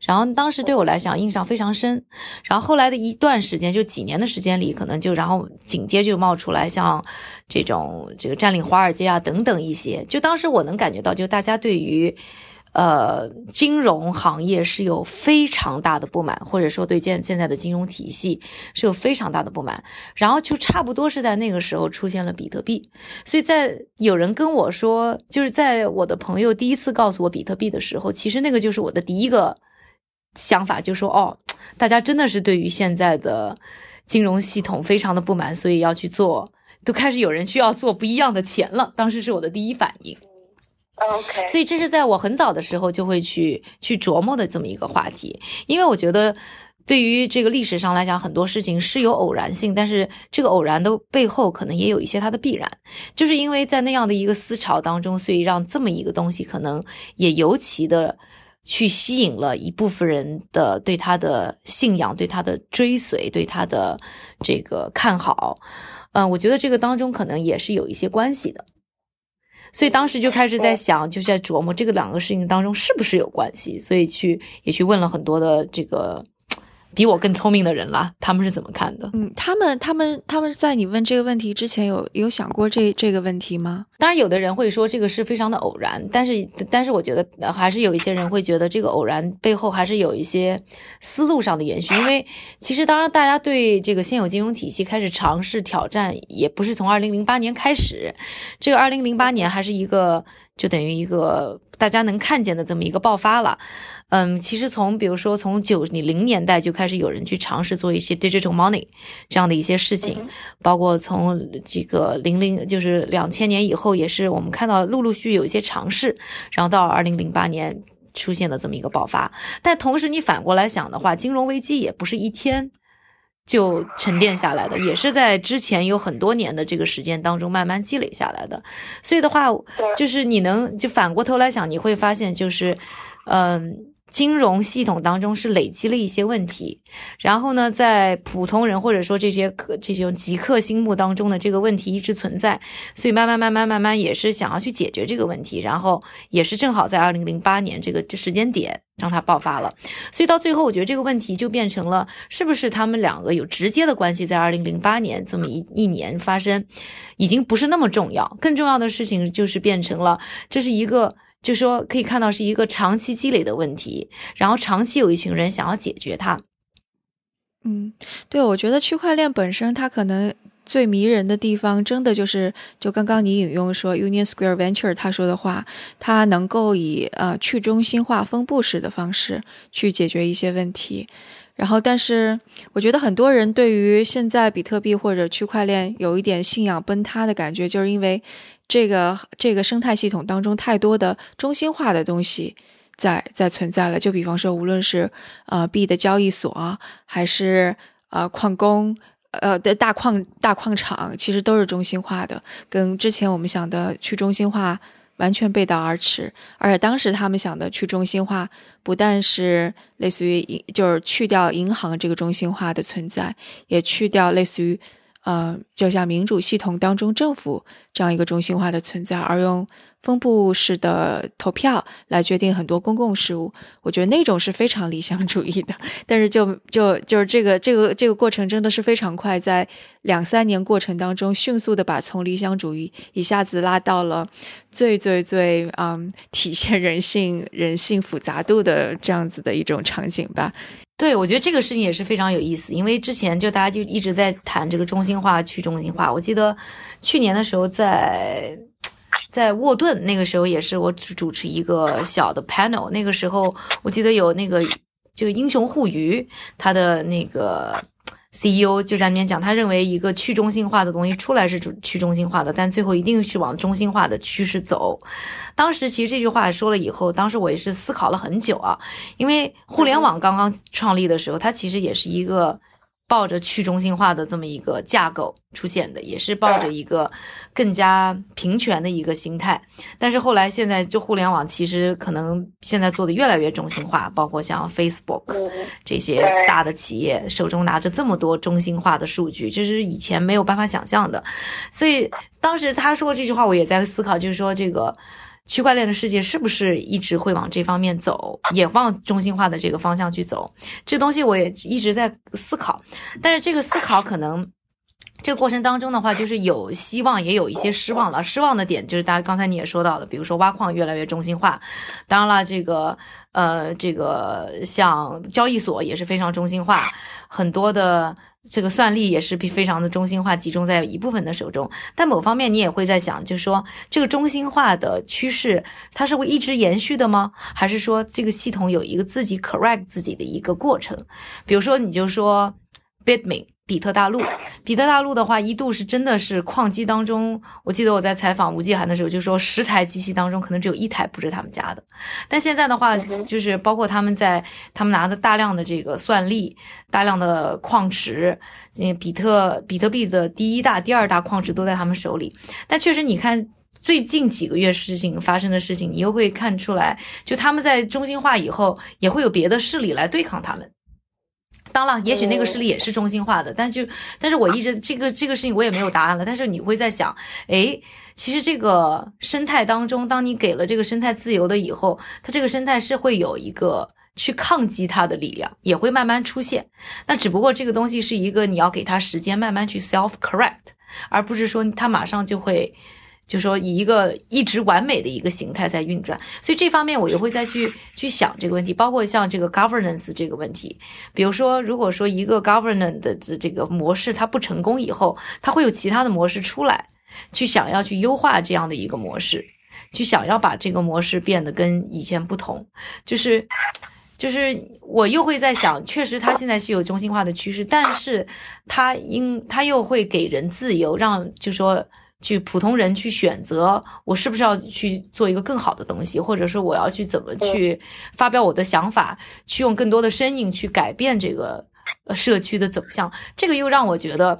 [0.00, 2.02] 然后当时对我来讲印象非常深，
[2.44, 7.04] 然后后来的一段时间，就几年的时间里，可能就然后紧接就冒出来像
[7.46, 12.16] 这种这个占领华尔街啊等等一些，就当时我能感觉到，就大家对于。
[12.76, 18.38] 呃，金融行业是有非常大的不满，或者说对现现在的金融体系
[18.74, 19.82] 是有非常大的不满。
[20.14, 22.86] 然后就差不多是在那个时候出现了比特币。
[23.24, 29.56] 所以在有人跟我说，就是在我的朋友第一次告诉我比特币的时候，其实那个就是我的第一个
[30.34, 31.34] 想法，就说哦，
[31.78, 33.56] 大家真的是对于现在的
[34.04, 36.52] 金融系统非常的不满，所以要去做，
[36.84, 38.92] 都开始有人需要做不一样的钱了。
[38.94, 40.14] 当时是我的第一反应。
[40.96, 46.34] OK，所以这是在我很早的时候就会去去琢磨的这么一个话题，因为我觉得
[46.86, 52.66] 对于这个历史上来讲，很多事情是有偶然性，但是这个偶然的背后可能也有一些它的必然，
[53.14, 56.82] 就是因为在那样的一个思潮当中，所以让这么一个东西可能
[57.16, 58.16] 也尤其的
[58.64, 64.00] 去吸引了一部分人的对他的信仰、对他的追随、对他的
[64.40, 65.58] 这个看好，
[66.12, 68.64] 嗯，我觉得这个当中可能也是有一些关系的。
[69.76, 76.24] 所以当时就开始在想，就在琢磨这个两个事情当中是不是有关系，所以去也去问了很多的这个。
[76.96, 79.08] 比我更聪明的人啦，他们是怎么看的？
[79.12, 83.84] 嗯，他们他们他们在你问这个问题之前，有有想过这这个问题吗？
[83.98, 90.60] 当然，有的人会说这个是非常的偶然，但是但是我觉得还是有一些人会觉得这个偶然背后还是有一些
[91.00, 91.94] 思路上的延续。
[91.94, 92.24] 因为
[92.58, 98.14] 其实当然大家对这个现有金融体系开始尝试挑战，也不是从二零零八年开始，
[98.58, 100.24] 这个二零零八年还是一个。
[100.56, 103.58] 就等于一个大家能看见的这么一个爆发了，
[104.08, 108.86] 嗯，其实从比如说从九零年代就开始有人去尝试做一些 digital money
[109.28, 110.26] 这样的一些事情，
[110.62, 116.16] 包括从这个零零就是两千年以后，也是我们看到陆陆续续有一些尝试，
[116.52, 117.82] 然后到二零零八年
[118.14, 119.32] 出现了这么一个爆发。
[119.62, 122.70] 但同时你反过来想的话，金融危机也不是一天。
[123.46, 128.62] 就沉淀下来的，也是在之前有很多年的这个时间当中慢慢积累下来的。
[129.02, 129.46] 所以的话，
[129.96, 132.76] 就是你能就反过头来想，你会发现就是，
[133.26, 133.94] 嗯。
[134.08, 136.80] 金融系统当中是累积了一些问题，
[137.18, 142.58] 然后呢，在普通人或者说这些客这种极客心目当中的这个问题一直存在，
[142.94, 149.74] 所以慢慢慢慢慢慢也是想要去解决这个问题，然后也是正好在二零零八年这个时间点让它爆发了，
[150.10, 156.64] 所以到最后我觉得这个问题就变成了是不是他们两个有直接的关系，在二零零八年这么一一年发生，
[157.16, 161.16] 已经不是那么重要，更重要的事情就是变成了这是一个。
[161.42, 166.40] 就说可以看到是一个长期积累的问题，然后长期有一群人想要解决它。
[167.62, 167.92] 嗯，
[168.28, 170.34] 对，我觉得区块链本身它可能
[170.66, 175.64] 最迷人的地方，真的就是就刚刚你引用说 Union Square Venture 他说的话，
[175.98, 179.40] 他能够以呃去中心化分布式的方式
[179.72, 181.08] 去解决一些问题。
[181.54, 182.38] 然后，但是
[182.74, 188.22] 我觉得很多人对于现在比特币或者区块链有一点信仰崩塌的感觉，就是因为。
[188.68, 192.56] 这个这个生态系统当中太多的中心化的东西
[192.96, 195.08] 在在存在了，就比方说，无论是
[195.44, 197.76] 呃币的交易所，还是
[198.10, 198.96] 呃矿工，
[199.40, 204.78] 呃的大矿大矿场，其实都是中心化的，跟之前我们想的去中心化
[205.16, 206.32] 完全背道而驰。
[206.58, 208.48] 而且当时他们想的去中心化，
[208.82, 213.34] 不但是类似于就是去掉银行这个中心化的存在，
[213.68, 214.78] 也去掉类似于。
[215.26, 219.66] 呃，就像民主系统当中政府这样一个中心化的存在，而用
[220.00, 225.74] 分布式的投票来决定很多公共事务，我觉得那种是非常理想主义的。
[226.06, 229.66] 但是就就就是这个这个这个过程真的是非常快，在
[230.02, 234.24] 两三年过程当中，迅速的把从理想主义一下子拉到了
[234.70, 240.52] 最最最嗯体现人性人性复杂度的这样子的一种场景吧。
[240.96, 246.12] 对，我觉得这个事情也是非常有意思，因为之前就大家就一直在谈这个中心化、去中心化。
[246.12, 246.56] 我记得
[247.02, 248.58] 去年的时候，在
[249.28, 254.62] 在沃顿那个时候也是我主持一个小的 panel，那个时候我记得有那个
[255.14, 257.82] 就英雄互娱他的那个。
[258.36, 265.00] CEO 就在那边讲，他认为一个去中心化的东西出来是去中心化的，但最后一定是往中心化的趋势走。
[265.54, 268.78] 当时其实这句话说了以后，当时我也是思考了很久啊，
[269.16, 272.60] 因为互联网刚刚创立的时候，它其实也是一个。
[273.08, 277.10] 抱着去中心化的这么一个架构出现的，也是抱着一个
[277.54, 279.60] 更加平权的一个心态。
[279.98, 285.50] 但是后来现在就互联网其实可能现在做的越来越中心化，包括像 Facebook
[285.84, 291.22] 这些大的企业手中拿着这么多中心化的数据，这是以前没有办法想象的。
[291.70, 294.96] 所以当时他说这句话，我也在思考，就是说这个。
[295.46, 300.52] 区块链的世界是不是一直会往这方面走，也往中心化的这个方向去走？
[300.84, 302.82] 这东西我也一直在思考，
[303.22, 304.46] 但是这个思考可能
[305.22, 308.22] 这个过程当中的话，就是有希望，也有一些失望了。
[308.22, 311.60] 失望的点就是大家刚才你也说到了，比如说挖矿越来越中心化，
[312.06, 312.96] 当然了，这个
[313.32, 316.92] 呃，这个像交易所也是非常中心化，
[317.28, 318.14] 很多的
[318.48, 321.68] 这个算力也是非常的中心化，集中在一部分的手中。
[321.96, 327.32] 但某方面你也会在想，就是说这个中心化的趋势，它是会一直延续的吗？
[327.34, 331.04] 还是说这个系统有一个自己 correct 自己的一个过程？
[331.44, 332.54] 比如说，你就说
[333.06, 333.46] Bitmain。
[333.68, 334.22] 比特大陆，
[334.62, 341.82] 比特大陆的话，一度是真的是矿机当中，我记得我在采访吴继涵的时候，就说十台机器当中可能只有一台不是他们家的。
[342.28, 344.40] 但现在的话，就是包括他们在
[344.72, 346.56] 他们拿的大量的这个算力、
[346.92, 348.38] 大量的矿池，
[348.78, 352.32] 嗯，比特比特币的第一大、第二大矿池都在他们手里。
[352.68, 353.44] 但确实，你看
[353.80, 360.70] 最近几个月事情发生的事情，你又会看出来，就他们在中心化以后，也会有别的势力来对抗他们。
[361.76, 363.86] 当然，也许那个势力也是中心化的，但就，
[364.18, 366.24] 但是我一直这个这个事情我也没有答案了。
[366.24, 367.14] 但是你会在想，
[367.48, 367.78] 哎，
[368.14, 376.64] 其实这个生态当中，当你给了这个生态自由的以后，它这个生态是会有一个去抗击它的力量，也会慢慢出现。
[377.06, 380.72] 那只不过这个东西是一个你要给它时间慢慢去 self correct，
[381.10, 382.72] 而不是说它马上就会。
[383.26, 390.76] 就说以一个一直完美的一个形态在运转，所以这方面我又会再去去想这个问题，包括像这个 governance 这个问题，
[391.12, 396.86] 比如说如果说一个 governance 的这个模式它不成功以后，它会有其他的模式出来，
[397.32, 399.44] 去想要去优化这样的一个模式，
[399.92, 402.64] 去想要把这个模式变得跟以前不同，
[403.04, 403.44] 就是
[404.16, 408.24] 就是我又会在想，确实它现在是有中心化的趋势，但是
[408.68, 411.84] 它应它又会给人自由，让就说。
[412.26, 417.80] 去普通人去选择，我是不是要去做一个更好的东西，或者是我要去怎么去
[418.16, 419.16] 发表我的想法，
[419.46, 421.64] 去用更多的身影去改变这个
[422.16, 423.08] 社区的走向。
[423.36, 424.36] 这个又让我觉得，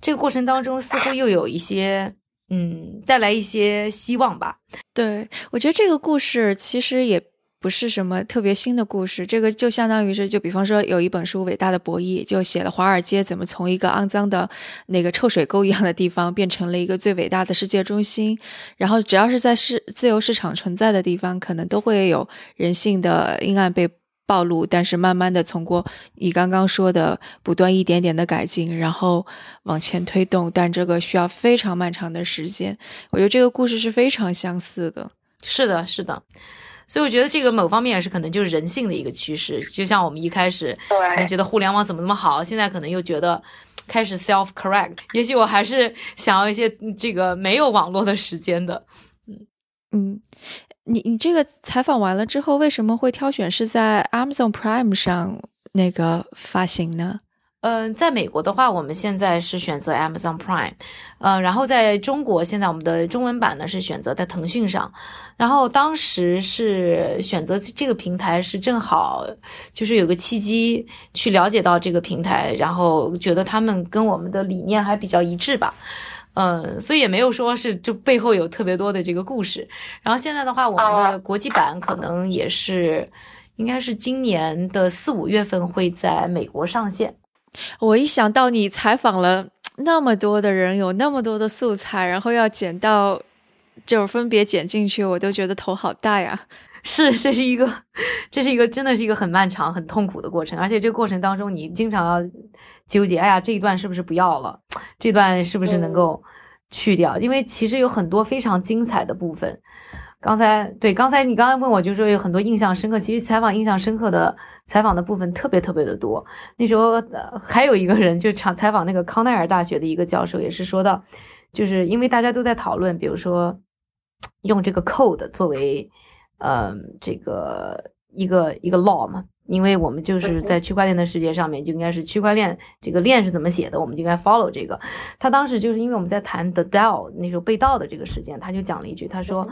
[0.00, 2.12] 这个过程当中似乎又有一些，
[2.50, 4.56] 嗯，带来一些希望吧。
[4.92, 7.22] 对我觉得这个故事其实也。
[7.60, 14.48] 不是什么特别新的故事，这个就相当于是，就比方说有一本书《伟大的博弈》，就写了华尔街怎么从一个肮脏的
[14.86, 18.38] 那个臭水沟一样的地方，变成了一个最伟大的世界中心。
[18.76, 23.88] 然后只要是在市自由市场存在的地方，可能都会有人性的阴暗被
[24.24, 24.64] 暴露。
[24.64, 25.84] 但是慢慢的，通过
[26.14, 29.26] 你刚刚说的不断一点点的改进，然后
[29.64, 32.78] 往前推动，但这个需要非常漫长的时间。
[33.10, 35.10] 我觉得这个故事是非常相似的。
[35.42, 36.22] 是的，是的。
[36.88, 43.40] 所以我觉得这个某方面也是可能就是人性的一个趋势，就像我们一开始可能觉得互联网怎么那么好，现在可能又觉得
[43.86, 44.96] 开始 self correct。
[45.12, 48.82] 也许我还是想要一些这个没有网络的时间的。
[49.26, 49.46] 嗯
[49.92, 50.20] 嗯，
[50.84, 55.40] 你你这个采访完了之后，为什么会挑选是在 Amazon Prime 上
[55.72, 57.20] 那个发行呢？
[57.60, 60.74] 嗯，在美国的话，我们现在是选择 Amazon Prime，
[61.18, 64.92] 呃，然后在中国，现在我们的中文版呢是选择在腾讯上，
[65.36, 69.26] 然后当时是选择这个平台是正好
[69.72, 75.74] 就是有个契机去了解到这个平台，然后觉得他们跟我们的理念还比较一致吧，
[76.34, 79.66] 嗯，所以也没有说是就背后有特别多的这个故事，
[80.00, 83.10] 然后现在的话，我们的国际版可能也是
[83.56, 87.12] 应该是今年的四五月份会在美国上线。
[87.80, 89.46] 我一想到你采访了
[89.78, 93.20] 那么多的人，有那么多的素材，然后要剪到，
[93.86, 96.38] 就是分别剪进去，我都觉得头好大呀。
[96.84, 97.68] 是，这是一个，
[98.30, 100.58] 这是一个，真的是一个很漫长、很痛苦的过程。
[100.58, 102.30] 而且这个过程当中，你经常要
[102.86, 104.60] 纠结，哎呀，这一段是不是不要了？
[104.98, 106.22] 这段是不是能够
[106.70, 107.18] 去掉？
[107.18, 109.60] 因为其实有很多非常精彩的部分。
[110.20, 112.98] 刚才对，刚才你刚才问我，就说有很多印象深刻。
[112.98, 114.36] 其实采访印象深刻的
[114.68, 116.24] 采访的部分特别特别的多。
[116.56, 117.02] 那时候
[117.42, 121.02] 还有一个人就采采访那个康奈尔大学的一个教授，也是说到，
[121.52, 123.58] 就是因为大家都在讨论，比如说
[124.42, 125.90] 用这个 code 作为，
[126.38, 134.78] 呃，这个一个一个 law 嘛，因为我们就是在区块链的世界上面，就应该是区块链这个链是怎么写的，我们就应该 follow 这个。
[135.18, 139.48] 他当时就是因为我们在谈 the DAO 那时候被盗的这个事件，他就讲了一句，他说。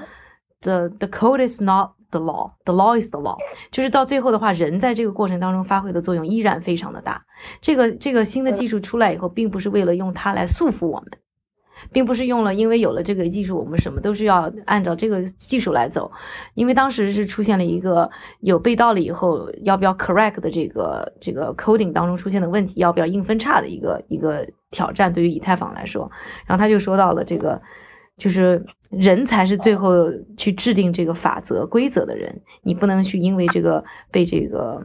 [0.62, 2.53] The the code is not the law.
[2.64, 3.37] The law is the law.
[3.71, 7.21] 就是到最后的话，人在这个过程当中发挥的作用依然非常的大。
[7.61, 11.11] 这个这个新的技术出来以后，并不是为了用它来束缚我们，
[11.93, 16.11] 并不是用了，因为有了这个技术，我们什么都是要按照这个技术来走。
[16.55, 18.11] 因为当时是出现了一个
[18.41, 26.11] 有被盗了以后要不要 correct 的这个这个 coding 当中出现的问题，要不要硬分叉的一个一个挑战，对于以太坊来说。
[26.47, 27.61] 然后他就说到了这个。
[28.17, 34.83] 就是人才是最后去制定这个法则规则的人，你不能去因为这个被这个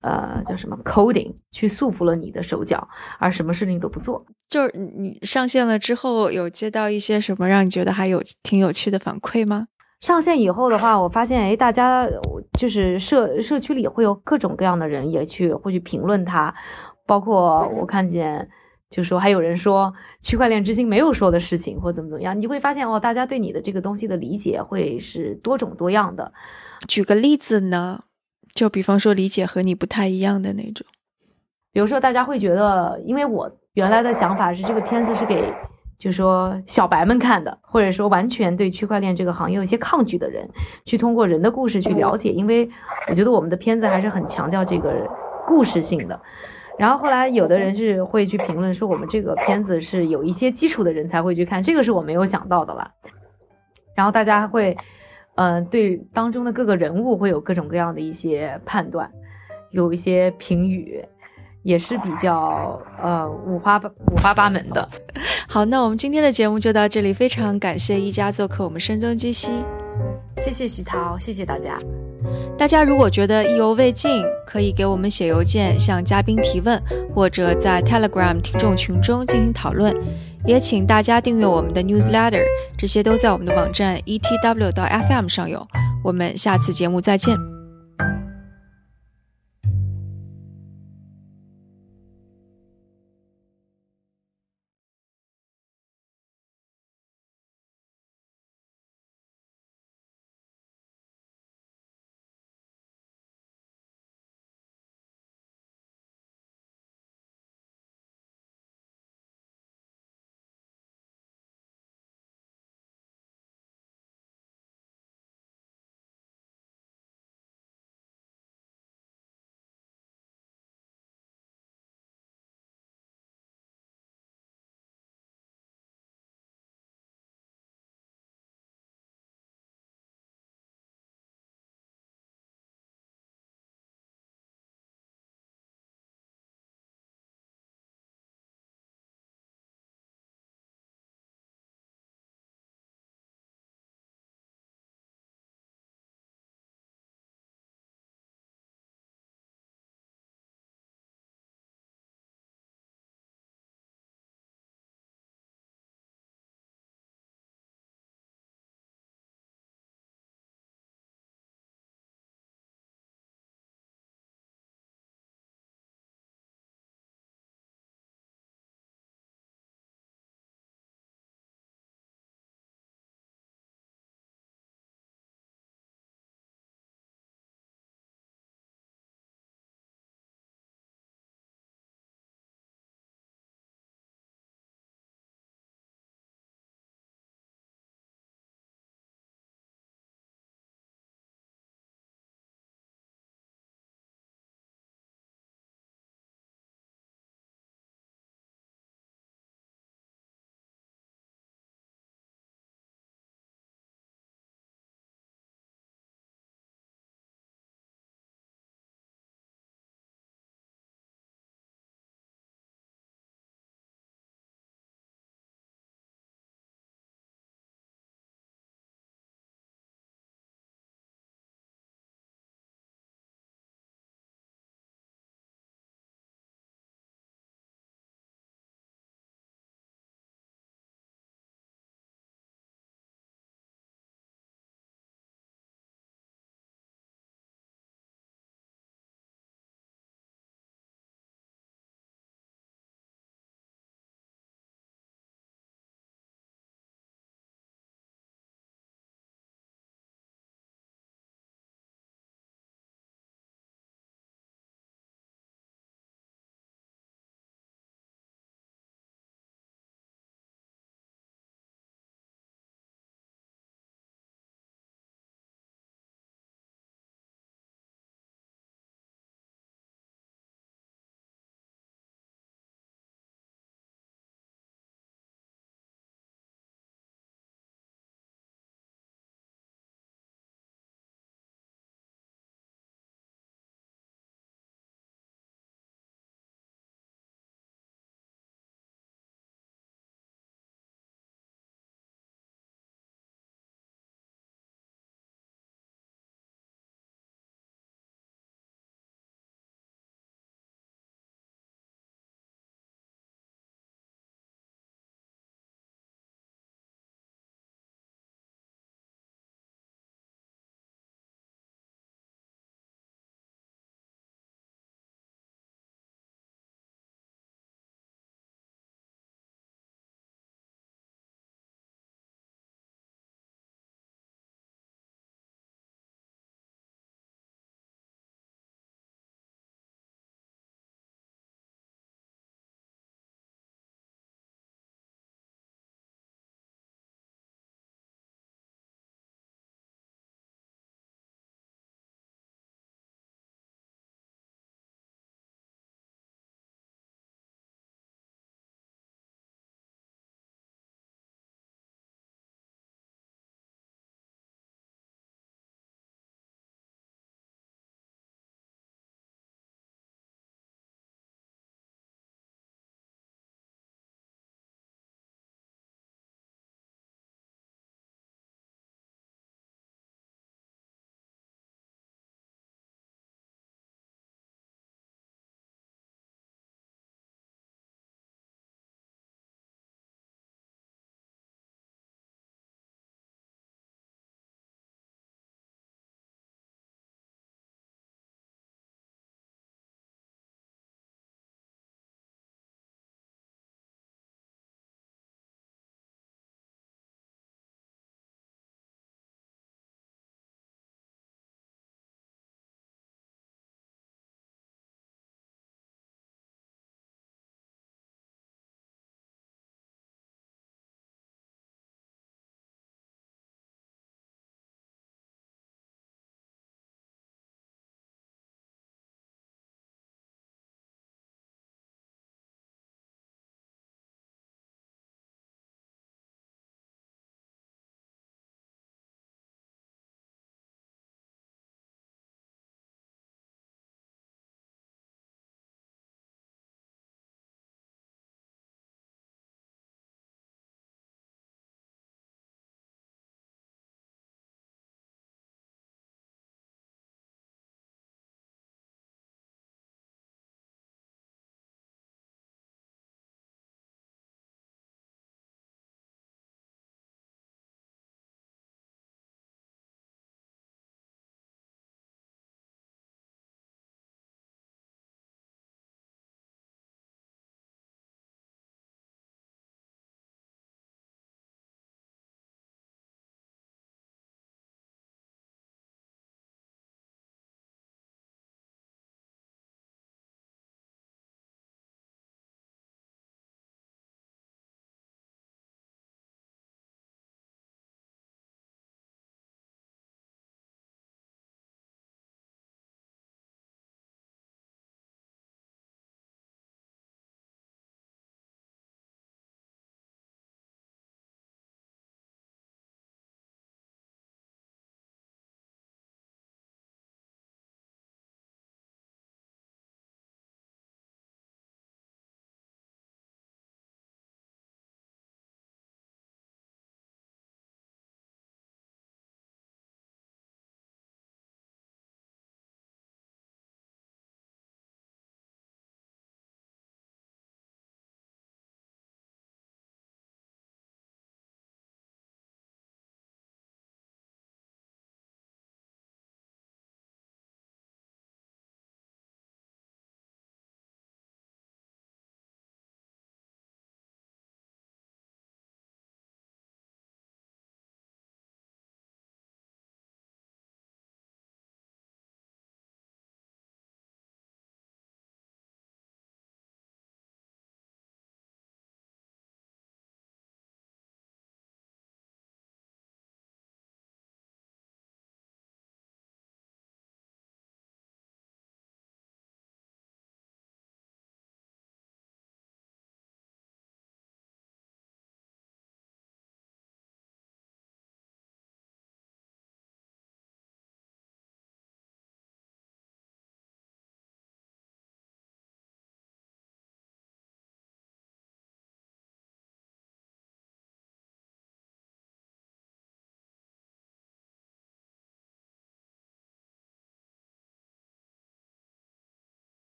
[0.00, 2.88] 呃，叫什么 coding 去束缚了你的手脚，
[3.18, 4.24] 而什么事情都不做。
[4.48, 9.66] 就是你上线了之后，有接到一些什么让你觉得还有挺有趣的反馈吗？
[10.00, 12.06] 上线以后的话，我发现，哎，大家
[12.58, 16.54] 就是社社区里会有各种各样的人也去会去评论它，
[17.06, 18.46] 包括我看见，
[18.94, 19.92] 就说还有人说
[20.22, 26.32] 区块链之星没有说的事情或怎么怎么样，你会发现哦，大家对你的这个东西的理解会是多种多样的。
[26.86, 28.04] 举个例子呢？
[28.54, 30.86] 就比方说理解和你不太一样的那种，
[31.72, 35.52] 比如说大家会觉得，因为我原来的想法是这个片子是给，
[35.98, 40.48] 就是说小白们看的，或者说完全对区块链这个行业有一些抗拒的人，
[40.84, 42.70] 去通过人的故事去了解，因为
[43.10, 45.10] 我觉得我们的片子还是很强调这个
[45.44, 46.20] 故事性的。
[46.78, 52.90] 然后后来有的人是会去评论说，我们这个片子是有一些基础的人才会去看，这个是我没有想到的了。
[53.94, 54.76] 然后大家会。
[55.36, 59.10] 嗯，对当中的各个人物会有各种各样的一些判断，
[59.72, 61.04] 有一些评语，
[61.64, 64.88] 也是比较呃五花八五花八门的。
[65.50, 69.50] 好，那我们今天的节目就到这里，非常感谢一家做客我们声东击西，
[70.38, 71.78] 谢谢徐涛，谢谢大家。
[72.56, 76.80] 大家如果觉得意犹未尽，可以给我们写邮件向嘉宾提问，
[77.14, 79.94] 或者在 Telegram 听众群中进行讨论。
[80.46, 82.44] 也请大家订阅我们的 newsletter，
[82.76, 85.66] 这些都在我们的网站 etw.fm 上有。
[86.02, 87.53] 我们下次节目再见。